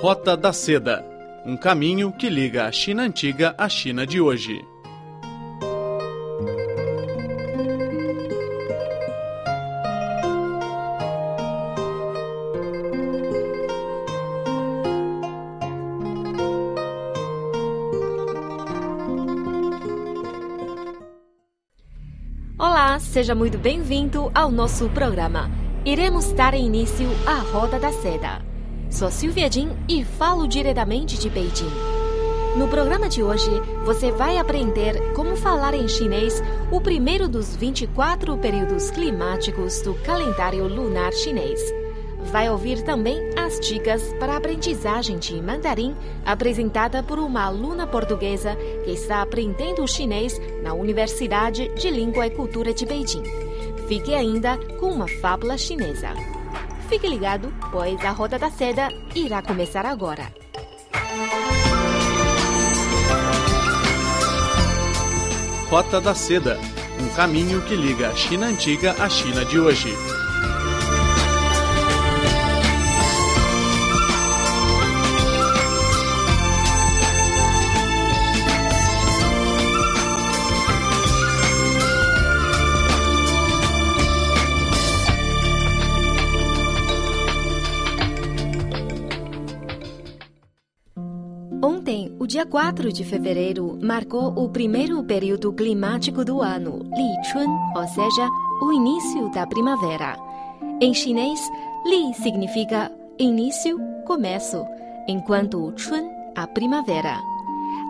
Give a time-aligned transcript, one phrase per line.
[0.00, 1.04] Rota da Seda
[1.44, 4.64] um caminho que liga a China antiga à China de hoje.
[22.56, 25.50] Olá, seja muito bem-vindo ao nosso programa.
[25.84, 28.47] Iremos dar início à Roda da Seda.
[28.98, 31.70] Sou Silvia Jin e falo diretamente de Beijing.
[32.56, 33.48] No programa de hoje,
[33.84, 40.66] você vai aprender como falar em chinês o primeiro dos 24 períodos climáticos do calendário
[40.66, 41.60] lunar chinês.
[42.32, 45.94] Vai ouvir também as dicas para a aprendizagem de mandarim
[46.26, 52.74] apresentada por uma aluna portuguesa que está aprendendo chinês na Universidade de Língua e Cultura
[52.74, 53.22] de Beijing.
[53.86, 56.37] Fique ainda com uma fábula chinesa.
[56.88, 60.32] Fique ligado, pois a Roda da Seda irá começar agora.
[65.68, 66.58] Rota da Seda
[67.00, 69.94] um caminho que liga a China antiga à China de hoje.
[92.38, 98.28] Dia 4 de fevereiro, marcou o primeiro período climático do ano, Li Chun, ou seja,
[98.62, 100.16] o início da primavera.
[100.80, 101.40] Em chinês,
[101.84, 104.64] Li significa início, começo,
[105.08, 107.18] enquanto Chun, a primavera.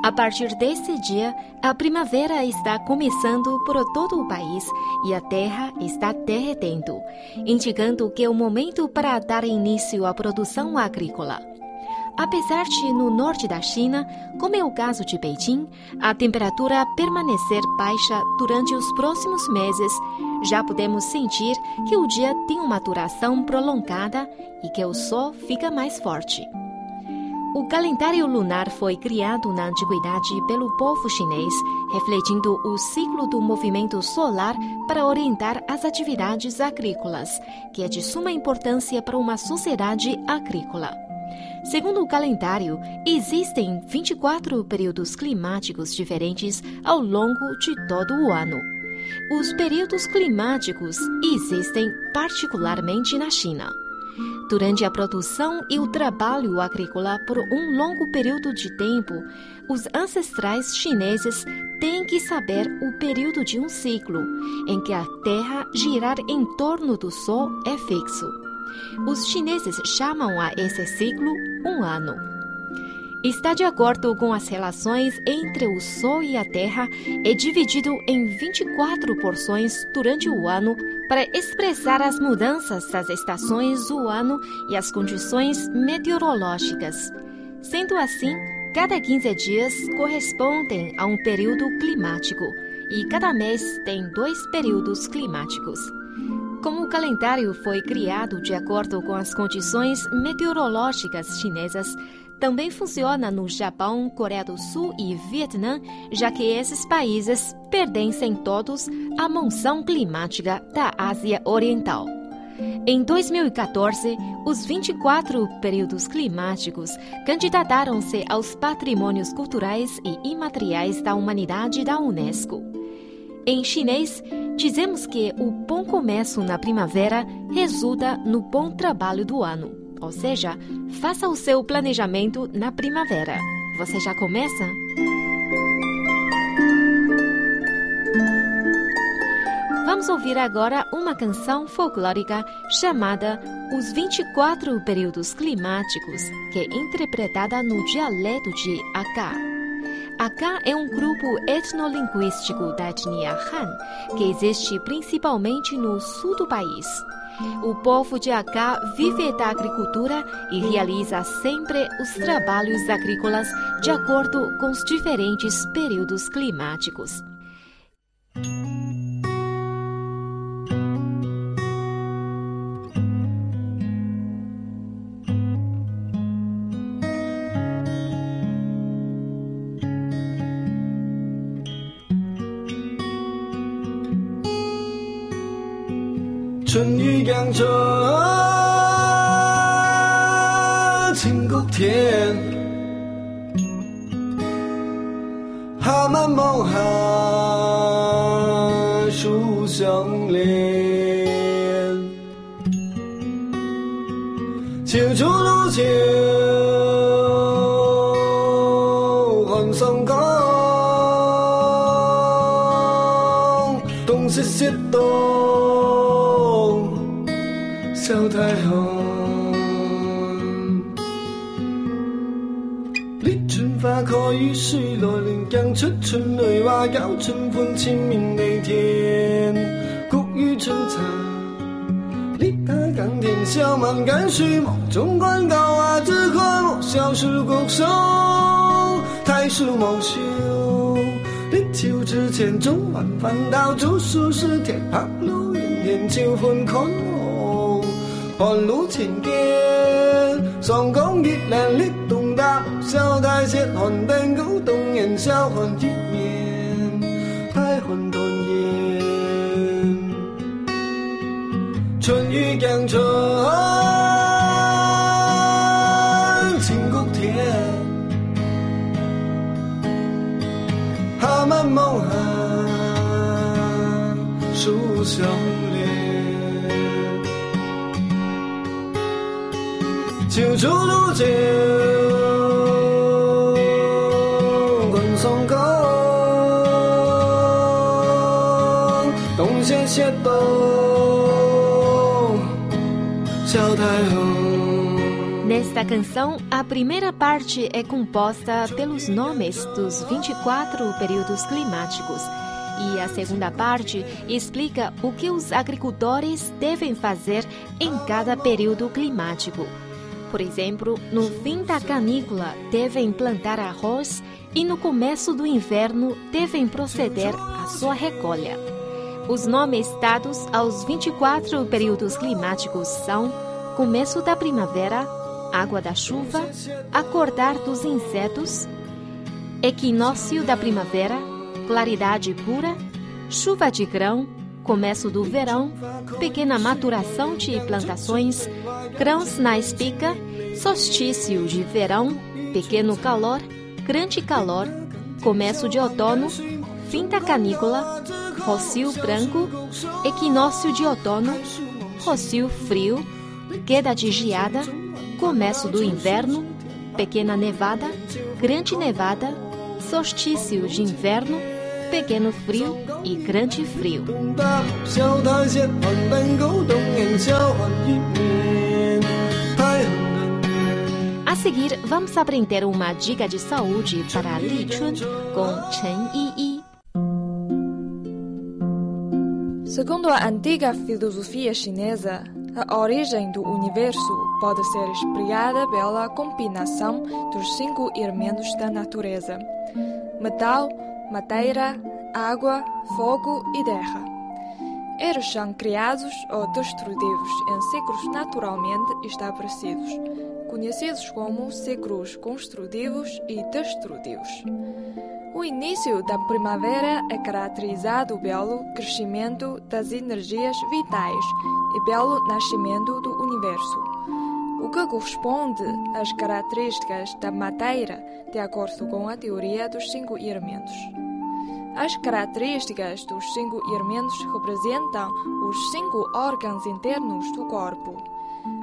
[0.03, 4.65] A partir desse dia, a primavera está começando por todo o país
[5.07, 6.99] e a terra está derretendo,
[7.45, 11.58] indicando que é o momento para dar início à produção agrícola.
[12.19, 14.05] Apesar de no norte da China,
[14.41, 15.69] como é o caso de Beijing,
[16.01, 19.93] a temperatura permanecer baixa durante os próximos meses,
[20.43, 21.55] já podemos sentir
[21.89, 24.29] que o dia tem uma duração prolongada
[24.65, 26.43] e que o sol fica mais forte.
[27.55, 31.55] O calendário lunar foi criado na antiguidade pelo povo chinês,
[31.93, 34.57] refletindo o ciclo do movimento solar
[34.89, 37.41] para orientar as atividades agrícolas,
[37.73, 41.08] que é de suma importância para uma sociedade agrícola.
[41.65, 48.61] Segundo o calendário, existem 24 períodos climáticos diferentes ao longo de todo o ano.
[49.31, 50.99] Os períodos climáticos
[51.33, 53.71] existem particularmente na China.
[54.49, 59.23] Durante a produção e o trabalho agrícola por um longo período de tempo,
[59.69, 61.45] os ancestrais chineses
[61.81, 64.21] têm que saber o período de um ciclo,
[64.67, 68.48] em que a Terra girar em torno do Sol é fixo.
[69.07, 71.35] Os chineses chamam a esse ciclo
[71.65, 72.39] um ano.
[73.25, 76.89] Está de acordo com as relações entre o Sol e a Terra,
[77.25, 80.77] é dividido em 24 porções durante o ano
[81.09, 84.39] para expressar as mudanças das estações do ano
[84.71, 87.13] e as condições meteorológicas.
[87.61, 88.37] Sendo assim,
[88.73, 92.45] cada 15 dias correspondem a um período climático
[92.89, 95.98] e cada mês tem dois períodos climáticos.
[96.69, 101.97] Como o calendário foi criado de acordo com as condições meteorológicas chinesas,
[102.39, 105.81] também funciona no Japão, Coreia do Sul e Vietnã,
[106.13, 108.87] já que esses países pertencem todos
[109.19, 112.05] à monção climática da Ásia Oriental.
[112.87, 116.91] Em 2014, os 24 períodos climáticos
[117.25, 122.78] candidataram-se aos patrimônios culturais e imateriais da humanidade da Unesco.
[123.51, 124.23] Em chinês,
[124.59, 129.75] dizemos que o bom começo na primavera resulta no bom trabalho do ano.
[130.03, 130.59] Ou seja,
[131.01, 133.39] faça o seu planejamento na primavera.
[133.79, 134.69] Você já começa?
[139.87, 142.45] Vamos ouvir agora uma canção folclórica
[142.83, 143.41] chamada
[143.79, 146.23] Os 24 Períodos Climáticos,
[146.53, 149.58] que é interpretada no dialeto de Acá.
[150.19, 156.87] Acá é um grupo etnolinguístico da etnia Han, que existe principalmente no sul do país.
[157.63, 163.47] O povo de Acá vive da agricultura e realiza sempre os trabalhos agrícolas
[163.81, 167.23] de acordo com os diferentes períodos climáticos.
[187.39, 187.63] 想着
[191.15, 192.37] 晴空天，
[195.81, 196.75] 好梦梦寒
[199.13, 199.87] 树相
[200.33, 200.45] 连，
[204.85, 206.08] 青竹路前。
[224.49, 229.55] 雨水来临，更出春雷，花有春分，清明那天
[230.11, 230.97] 谷雨春茶，
[232.39, 237.85] 立夏耕田，小满甘水满，中满高瓦，子午小暑谷熟，
[239.23, 240.19] 大暑芒秀，
[241.51, 247.85] 立秋之前种晚翻到，处暑时田白露，严秋分看露，
[248.39, 249.33] 寒露晴天，
[250.63, 252.18] 霜降月亮立冬。
[252.83, 257.01] 笑谈偕寒，蛋糕动人；笑寒一面，
[257.55, 258.19] 爱恨多。
[262.01, 262.99] 春雨江春，
[266.61, 267.37] 清谷天。
[271.21, 272.09] 他们梦寒，
[274.55, 275.27] 树相
[275.75, 275.85] 连，
[280.31, 281.78] 秋竹露结。
[295.79, 302.21] Nesta canção, a primeira parte é composta pelos nomes dos 24 períodos climáticos
[302.81, 307.47] e a segunda parte explica o que os agricultores devem fazer
[307.79, 309.65] em cada período climático.
[310.33, 314.21] Por exemplo, no fim da canícula devem plantar arroz
[314.57, 318.59] e no começo do inverno devem proceder à sua recolha.
[319.29, 323.33] Os nomes dados aos 24 períodos climáticos são
[323.77, 325.07] começo da primavera,
[325.53, 326.49] água da chuva,
[326.93, 328.69] acordar dos insetos,
[329.63, 331.17] equinócio da primavera,
[331.67, 332.77] claridade pura,
[333.29, 334.29] chuva de grão,
[334.63, 335.73] começo do verão,
[336.19, 338.49] pequena maturação de plantações,
[338.99, 340.15] grãos na espiga,
[340.61, 342.09] solstício de verão,
[342.53, 343.41] pequeno calor,
[343.85, 344.67] grande calor,
[345.23, 346.29] começo de outono,
[346.91, 348.05] fim da canícula,
[348.41, 349.49] rocio branco,
[350.05, 351.39] equinócio de outono,
[352.01, 353.05] rocio frio,
[353.67, 354.63] queda de geada,
[355.19, 356.47] começo do inverno,
[356.97, 357.91] pequena nevada,
[358.41, 359.35] grande nevada,
[359.91, 361.39] solstício de inverno,
[361.91, 364.05] pequeno frio e grande frio.
[371.27, 374.95] A seguir, vamos aprender uma dica de saúde para Li Chun
[375.35, 376.59] com Chen Yi.
[379.67, 382.25] Segundo a antiga filosofia chinesa,
[382.57, 387.03] a origem do universo pode ser explicada pela combinação
[387.33, 389.39] dos cinco elementos da natureza:
[390.21, 390.69] metal,
[391.11, 391.77] madeira,
[392.15, 392.65] água,
[392.97, 394.05] fogo e terra.
[394.99, 399.91] Eles são criados ou destrutivos em ciclos naturalmente estabelecidos,
[400.49, 404.29] conhecidos como ciclos construtivos e destrutivos.
[405.39, 411.25] O início da primavera é caracterizado pelo crescimento das energias vitais
[411.77, 413.79] e pelo nascimento do universo,
[414.61, 415.63] o que corresponde
[415.95, 420.75] às características da matéria de acordo com a teoria dos cinco elementos.
[421.77, 425.09] As características dos cinco elementos representam
[425.49, 427.95] os cinco órgãos internos do corpo: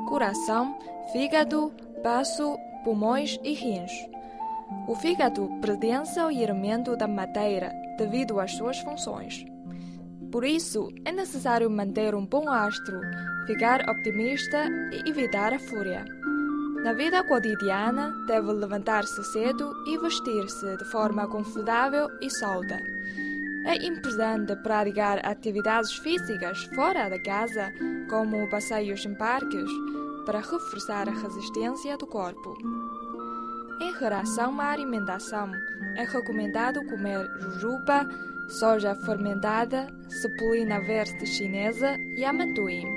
[0.10, 0.76] coração,
[1.14, 1.72] fígado,
[2.04, 4.15] baço, pulmões e rins.
[4.88, 9.44] O fígado pertence ao elemento da madeira devido às suas funções.
[10.32, 13.00] Por isso, é necessário manter um bom astro,
[13.48, 16.06] ficar optimista e evitar a fúria.
[16.84, 22.80] Na vida cotidiana, deve levantar-se cedo e vestir-se de forma confortável e solta.
[23.66, 27.74] É importante praticar atividades físicas fora da casa,
[28.08, 29.72] como passeios em parques,
[30.28, 32.56] para reforçar a resistência do corpo.
[33.80, 35.52] Em relação à alimentação,
[35.96, 38.08] é recomendado comer jujuba,
[38.48, 42.88] soja fermentada, cepulina verde chinesa e amendoim.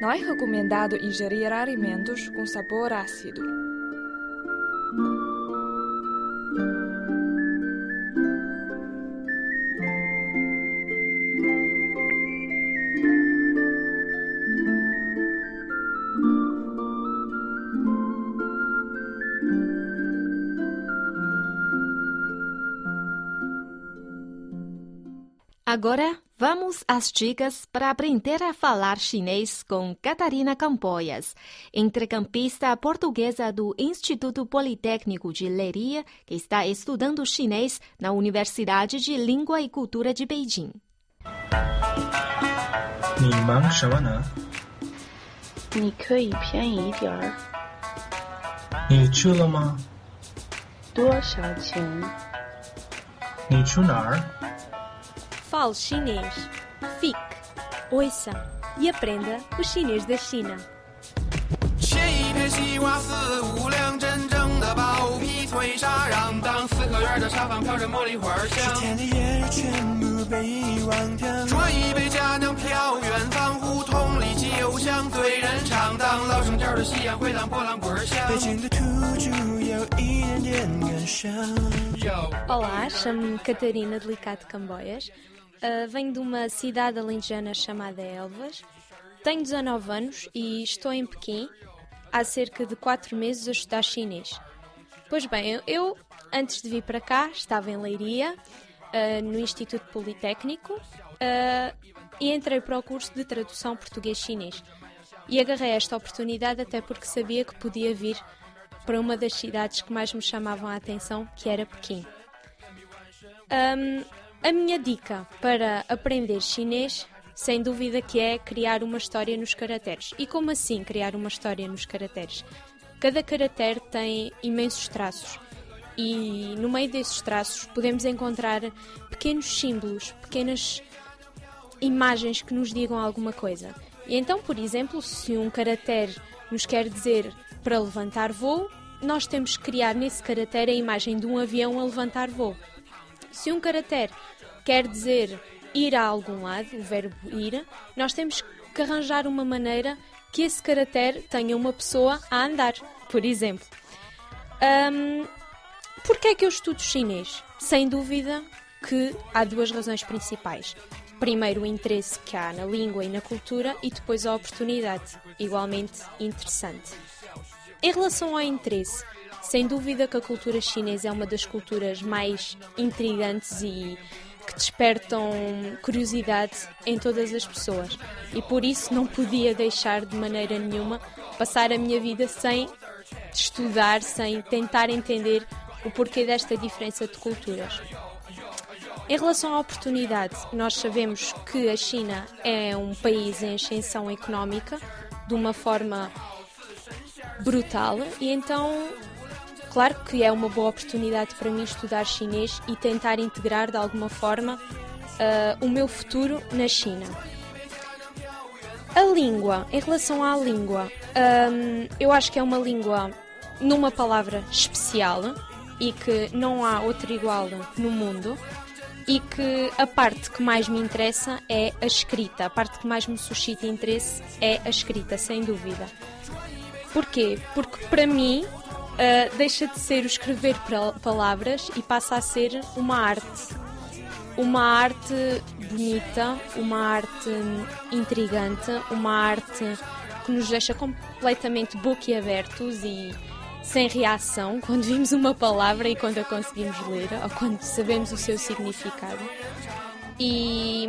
[0.00, 3.42] Não é recomendado ingerir alimentos com sabor ácido.
[25.68, 31.34] Agora, vamos às dicas para aprender a falar chinês com Catarina Campoias,
[31.74, 39.60] entrecampista portuguesa do Instituto Politécnico de Leiria, que está estudando chinês na Universidade de Língua
[39.60, 40.70] e Cultura de Beijing.
[53.48, 53.62] 你
[55.56, 56.50] fale chinês.
[57.00, 57.16] Fique,
[57.90, 58.30] ouça
[58.78, 60.54] e aprenda o chinês da China.
[82.46, 85.10] Olá, chamo-me Catarina Delicado Camboias.
[85.56, 88.62] Uh, venho de uma cidade alentejana chamada Elvas.
[89.22, 91.48] Tenho 19 anos e estou em Pequim
[92.12, 94.38] há cerca de 4 meses a estudar chinês.
[95.08, 95.96] Pois bem, eu,
[96.32, 102.60] antes de vir para cá estava em Leiria, uh, no Instituto Politécnico, uh, e entrei
[102.60, 104.62] para o curso de tradução português-chinês.
[105.28, 108.16] E agarrei esta oportunidade até porque sabia que podia vir
[108.84, 112.06] para uma das cidades que mais me chamavam a atenção, que era Pequim.
[113.50, 114.04] Um,
[114.46, 120.14] a minha dica para aprender chinês, sem dúvida que é criar uma história nos caracteres.
[120.16, 122.44] E como assim criar uma história nos caracteres?
[123.00, 125.40] Cada caractere tem imensos traços.
[125.98, 128.60] E no meio desses traços podemos encontrar
[129.10, 130.80] pequenos símbolos, pequenas
[131.80, 133.74] imagens que nos digam alguma coisa.
[134.06, 136.14] E então, por exemplo, se um caractere
[136.52, 137.34] nos quer dizer
[137.64, 138.70] para levantar voo,
[139.02, 142.56] nós temos que criar nesse caractere a imagem de um avião a levantar voo.
[143.32, 144.12] Se um caractere
[144.66, 145.40] quer dizer
[145.72, 147.64] ir a algum lado, o verbo ir,
[147.96, 148.44] nós temos
[148.74, 149.96] que arranjar uma maneira
[150.30, 152.74] que esse caractere tenha uma pessoa a andar,
[153.08, 153.66] por exemplo.
[154.60, 155.24] Um,
[156.06, 157.42] Porquê é que eu estudo chinês?
[157.58, 158.40] Sem dúvida
[158.86, 160.76] que há duas razões principais.
[161.18, 166.00] Primeiro, o interesse que há na língua e na cultura, e depois a oportunidade, igualmente
[166.20, 166.92] interessante.
[167.82, 169.04] Em relação ao interesse,
[169.42, 173.98] sem dúvida que a cultura chinesa é uma das culturas mais intrigantes e
[174.46, 175.30] que despertam
[175.82, 177.98] curiosidade em todas as pessoas.
[178.32, 181.00] E por isso não podia deixar de maneira nenhuma
[181.38, 182.68] passar a minha vida sem
[183.32, 185.46] estudar, sem tentar entender
[185.84, 187.80] o porquê desta diferença de culturas.
[189.08, 194.80] Em relação à oportunidade, nós sabemos que a China é um país em ascensão económica
[195.28, 196.10] de uma forma
[197.40, 198.88] brutal e então,
[199.76, 204.08] claro que é uma boa oportunidade para mim estudar chinês e tentar integrar de alguma
[204.08, 207.04] forma uh, o meu futuro na China.
[208.94, 210.90] A língua, em relação à língua,
[211.52, 213.10] um, eu acho que é uma língua
[213.60, 215.20] numa palavra especial
[215.78, 218.34] e que não há outra igual no mundo
[219.06, 223.06] e que a parte que mais me interessa é a escrita, a parte que mais
[223.06, 225.86] me suscita interesse é a escrita, sem dúvida.
[226.94, 227.38] Porquê?
[227.54, 228.46] Porque para mim
[228.96, 230.56] uh, deixa de ser o escrever
[231.02, 233.54] palavras e passa a ser uma arte.
[234.36, 237.30] Uma arte bonita, uma arte
[237.90, 239.64] intrigante, uma arte
[240.24, 243.14] que nos deixa completamente boquiabertos e
[243.62, 248.16] sem reação quando vimos uma palavra e quando a conseguimos ler ou quando sabemos o
[248.16, 249.18] seu significado.
[250.18, 250.88] E,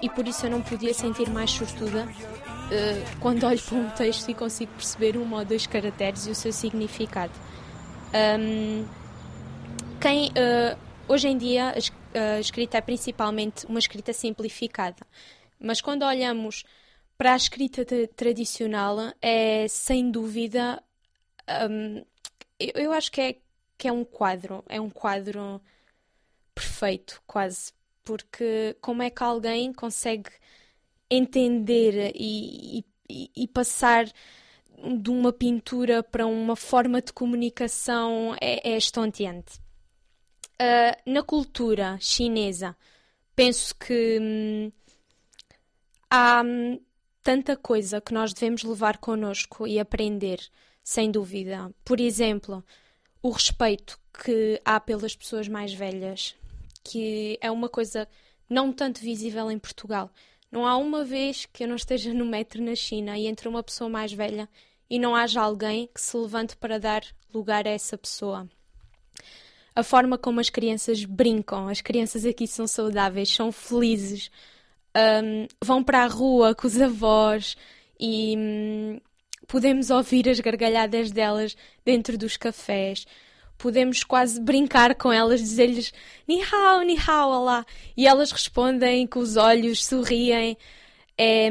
[0.00, 4.30] e por isso eu não podia sentir mais sortuda uh, quando olho para um texto
[4.30, 7.32] e consigo perceber um ou dois caracteres e o seu significado.
[8.38, 8.86] Um,
[10.00, 11.74] quem, uh, hoje em dia
[12.14, 15.06] a escrita é principalmente uma escrita simplificada,
[15.58, 16.64] mas quando olhamos
[17.16, 17.84] para a escrita
[18.16, 20.82] tradicional é sem dúvida
[21.70, 22.04] um,
[22.58, 23.36] eu, eu acho que é,
[23.76, 25.60] que é um quadro, é um quadro
[26.54, 27.72] perfeito, quase,
[28.04, 30.30] porque como é que alguém consegue
[31.10, 34.06] entender e, e, e passar
[35.00, 39.60] de uma pintura para uma forma de comunicação é, é estonteante.
[40.60, 42.76] Uh, na cultura chinesa,
[43.34, 44.72] penso que hum,
[46.10, 46.80] há hum,
[47.22, 50.40] tanta coisa que nós devemos levar connosco e aprender
[50.82, 51.72] sem dúvida.
[51.84, 52.64] Por exemplo,
[53.22, 56.36] o respeito que há pelas pessoas mais velhas,
[56.82, 58.08] que é uma coisa
[58.48, 60.10] não tanto visível em Portugal.
[60.50, 63.62] Não há uma vez que eu não esteja no metro na China e entre uma
[63.62, 64.48] pessoa mais velha
[64.90, 68.46] e não haja alguém que se levante para dar lugar a essa pessoa.
[69.74, 71.68] a forma como as crianças brincam.
[71.68, 74.30] As crianças aqui são saudáveis, são felizes,
[74.94, 77.56] um, vão para a rua com os avós
[77.98, 79.00] e hum,
[79.46, 83.06] podemos ouvir as gargalhadas delas dentro dos cafés.
[83.62, 85.94] Podemos quase brincar com elas, dizer-lhes
[86.26, 87.64] ni hao, ni hao, olá.
[87.96, 90.58] E elas respondem com os olhos, sorriem.
[91.16, 91.48] É,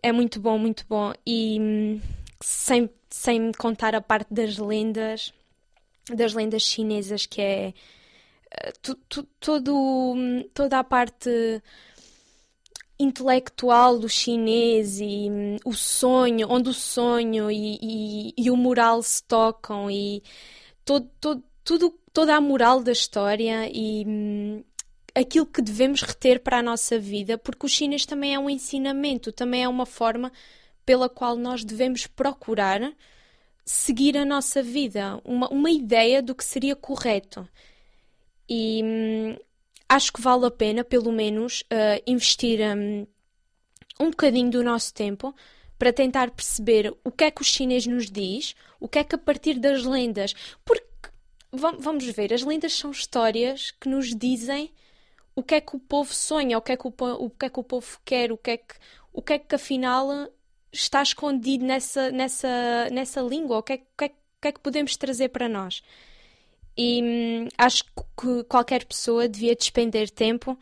[0.00, 1.12] é muito bom, muito bom.
[1.26, 2.00] E
[2.40, 5.32] sem, sem contar a parte das lendas,
[6.14, 7.74] das lendas chinesas, que é
[8.52, 10.14] eh, tu, tu, todo,
[10.54, 11.60] toda a parte
[13.00, 19.02] intelectual do chinês e hum, o sonho, onde o sonho e, e, e o moral
[19.02, 20.22] se tocam e
[20.88, 24.64] todo, todo, tudo, toda a moral da história e hum,
[25.14, 29.30] aquilo que devemos reter para a nossa vida, porque o chinês também é um ensinamento,
[29.30, 30.32] também é uma forma
[30.86, 32.80] pela qual nós devemos procurar
[33.66, 37.46] seguir a nossa vida, uma, uma ideia do que seria correto.
[38.48, 39.36] E hum,
[39.86, 43.06] acho que vale a pena, pelo menos, uh, investir um,
[44.00, 45.34] um bocadinho do nosso tempo
[45.78, 49.14] para tentar perceber o que é que o chinês nos diz, o que é que
[49.14, 50.34] a partir das lendas.
[50.64, 50.84] Porque,
[51.52, 54.72] vamos ver, as lendas são histórias que nos dizem
[55.34, 57.48] o que é que o povo sonha, o que é que o, o, que é
[57.48, 58.74] que o povo quer, o que é que,
[59.12, 60.28] o que, é que afinal
[60.72, 64.52] está escondido nessa, nessa, nessa língua, o que, é, o, que é, o que é
[64.52, 65.80] que podemos trazer para nós.
[66.76, 70.58] E hum, acho que qualquer pessoa devia despender tempo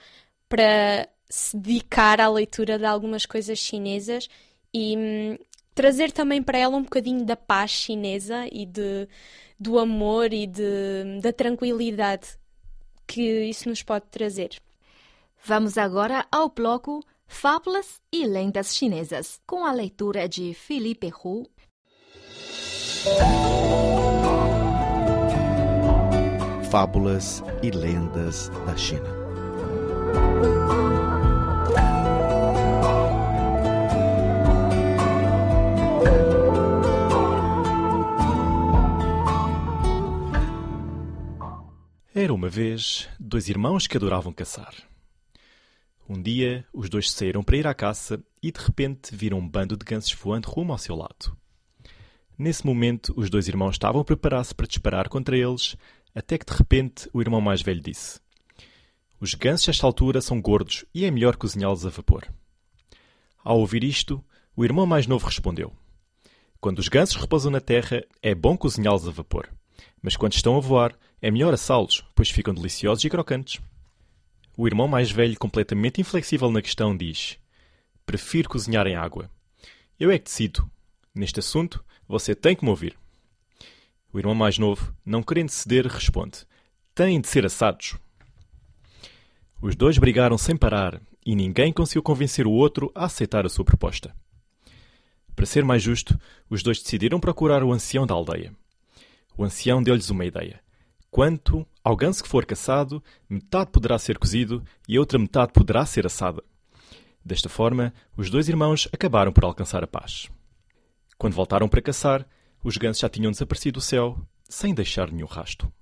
[0.49, 4.29] para se dedicar à leitura de algumas coisas chinesas
[4.73, 5.39] e hum,
[5.75, 9.09] trazer também para ela um bocadinho da paz chinesa e de,
[9.59, 12.39] do amor e de, da tranquilidade
[13.07, 14.51] que isso nos pode trazer.
[15.45, 21.47] Vamos agora ao bloco Fábulas e Lendas Chinesas, com a leitura de Felipe Hu.
[26.71, 29.26] Fábulas e lendas da China.
[42.37, 44.75] Uma vez dois irmãos que adoravam caçar.
[46.07, 49.75] Um dia, os dois saíram para ir à caça e de repente viram um bando
[49.75, 51.35] de gansos voando rumo ao seu lado.
[52.39, 55.79] Nesse momento, os dois irmãos estavam a preparar-se para disparar contra eles
[56.15, 58.21] até que de repente o irmão mais velho disse:
[59.19, 62.31] Os gansos, a esta altura, são gordos e é melhor cozinhá-los a vapor.
[63.43, 64.23] Ao ouvir isto,
[64.55, 65.73] o irmão mais novo respondeu:
[66.61, 69.49] Quando os gansos repousam na terra, é bom cozinhá-los a vapor.
[70.03, 73.61] Mas quando estão a voar, é melhor assá-los, pois ficam deliciosos e crocantes.
[74.57, 77.39] O irmão mais velho, completamente inflexível na questão, diz:
[78.05, 79.31] Prefiro cozinhar em água.
[79.99, 80.71] Eu é que decido.
[81.15, 82.97] Neste assunto, você tem que me ouvir.
[84.13, 86.47] O irmão mais novo, não querendo ceder, responde:
[86.95, 87.97] Têm de ser assados.
[89.61, 93.65] Os dois brigaram sem parar e ninguém conseguiu convencer o outro a aceitar a sua
[93.65, 94.15] proposta.
[95.35, 98.55] Para ser mais justo, os dois decidiram procurar o ancião da aldeia.
[99.37, 100.61] O ancião deu-lhes uma ideia.
[101.17, 105.87] Quanto ao ganso que for caçado, metade poderá ser cozido e a outra metade poderá
[105.87, 106.45] ser assada.
[107.25, 110.29] Desta forma, os dois irmãos acabaram por alcançar a paz.
[111.17, 112.29] Quando voltaram para caçar,
[112.63, 115.73] os gansos já tinham desaparecido do céu, sem deixar nenhum rasto.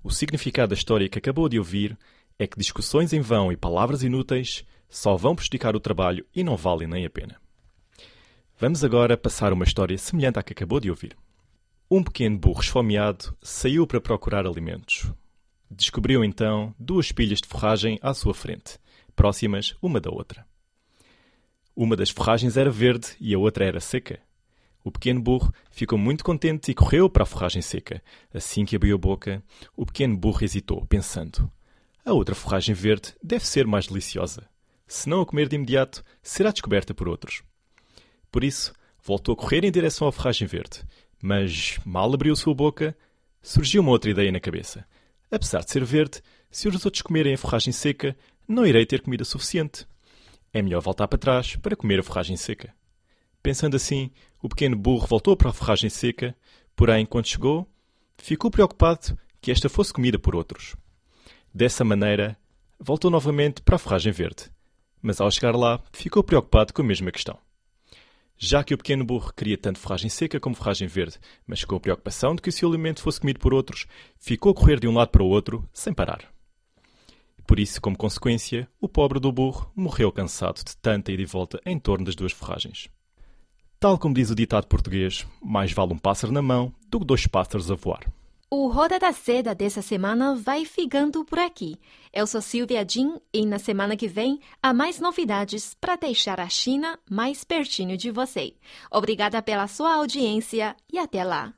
[0.00, 1.98] O significado da história que acabou de ouvir
[2.38, 6.56] é que discussões em vão e palavras inúteis só vão prejudicar o trabalho e não
[6.56, 7.36] valem nem a pena.
[8.60, 11.16] Vamos agora passar uma história semelhante à que acabou de ouvir.
[11.94, 15.12] Um pequeno burro esfomeado saiu para procurar alimentos.
[15.70, 18.78] Descobriu então duas pilhas de forragem à sua frente,
[19.14, 20.46] próximas uma da outra.
[21.76, 24.18] Uma das forragens era verde e a outra era seca.
[24.82, 28.02] O pequeno burro ficou muito contente e correu para a forragem seca.
[28.32, 29.44] Assim que abriu a boca,
[29.76, 31.52] o pequeno burro hesitou, pensando:
[32.06, 34.48] A outra forragem verde deve ser mais deliciosa.
[34.86, 37.42] Se não a comer de imediato, será descoberta por outros.
[38.30, 40.82] Por isso, voltou a correr em direção à forragem verde.
[41.22, 42.96] Mas, mal abriu sua boca,
[43.40, 44.84] surgiu uma outra ideia na cabeça.
[45.30, 49.24] Apesar de ser verde, se os outros comerem a forragem seca, não irei ter comida
[49.24, 49.86] suficiente.
[50.52, 52.74] É melhor voltar para trás para comer a forragem seca.
[53.40, 54.10] Pensando assim,
[54.42, 56.36] o pequeno burro voltou para a ferragem seca,
[56.74, 57.68] porém, quando chegou,
[58.18, 60.74] ficou preocupado que esta fosse comida por outros.
[61.54, 62.36] Dessa maneira,
[62.80, 64.50] voltou novamente para a ferragem verde,
[65.00, 67.38] mas ao chegar lá, ficou preocupado com a mesma questão.
[68.44, 71.80] Já que o pequeno burro queria tanto ferragem seca como ferragem verde, mas com a
[71.80, 73.86] preocupação de que o seu alimento fosse comido por outros,
[74.18, 76.24] ficou a correr de um lado para o outro, sem parar.
[77.46, 81.60] Por isso, como consequência, o pobre do burro morreu cansado de tanta ida e volta
[81.64, 82.88] em torno das duas ferragens.
[83.78, 87.28] Tal como diz o ditado português, mais vale um pássaro na mão do que dois
[87.28, 88.12] pássaros a voar.
[88.54, 91.80] O Roda da Seda dessa semana vai ficando por aqui.
[92.12, 96.50] Eu sou Silvia Jin e na semana que vem há mais novidades para deixar a
[96.50, 98.54] China mais pertinho de você.
[98.90, 101.54] Obrigada pela sua audiência e até lá.